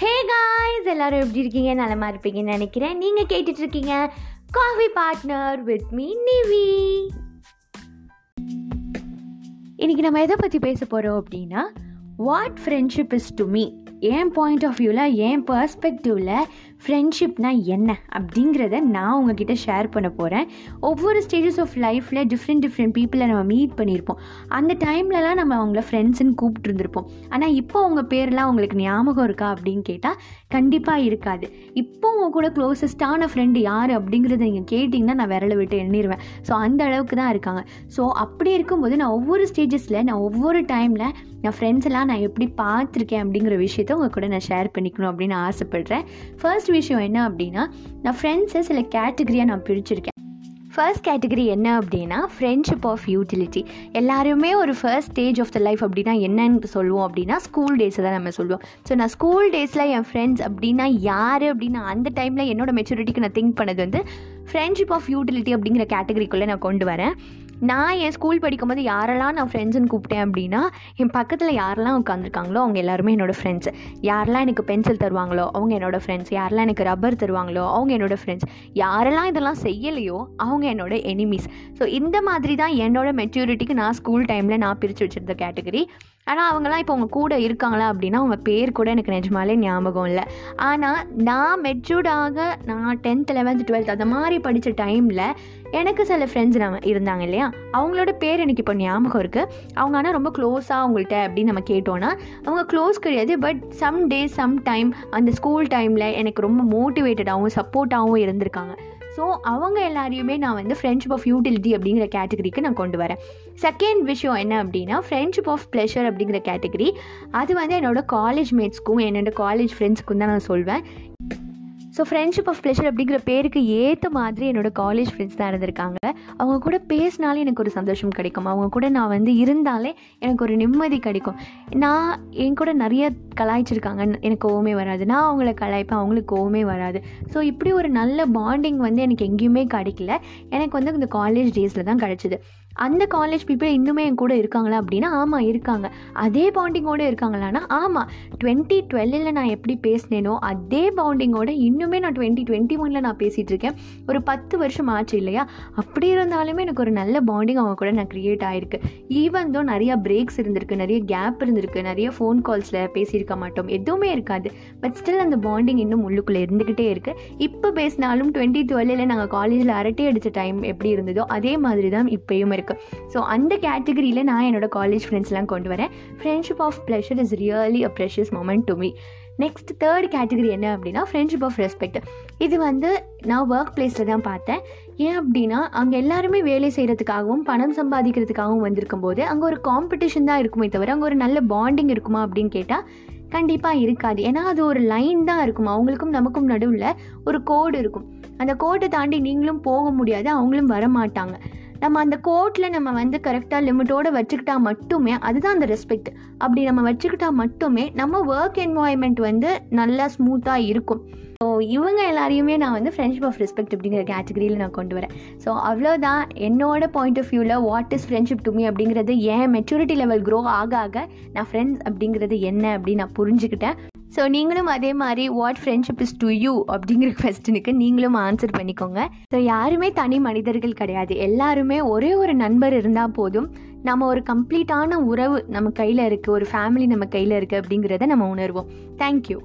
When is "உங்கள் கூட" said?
32.14-32.48, 43.98-44.28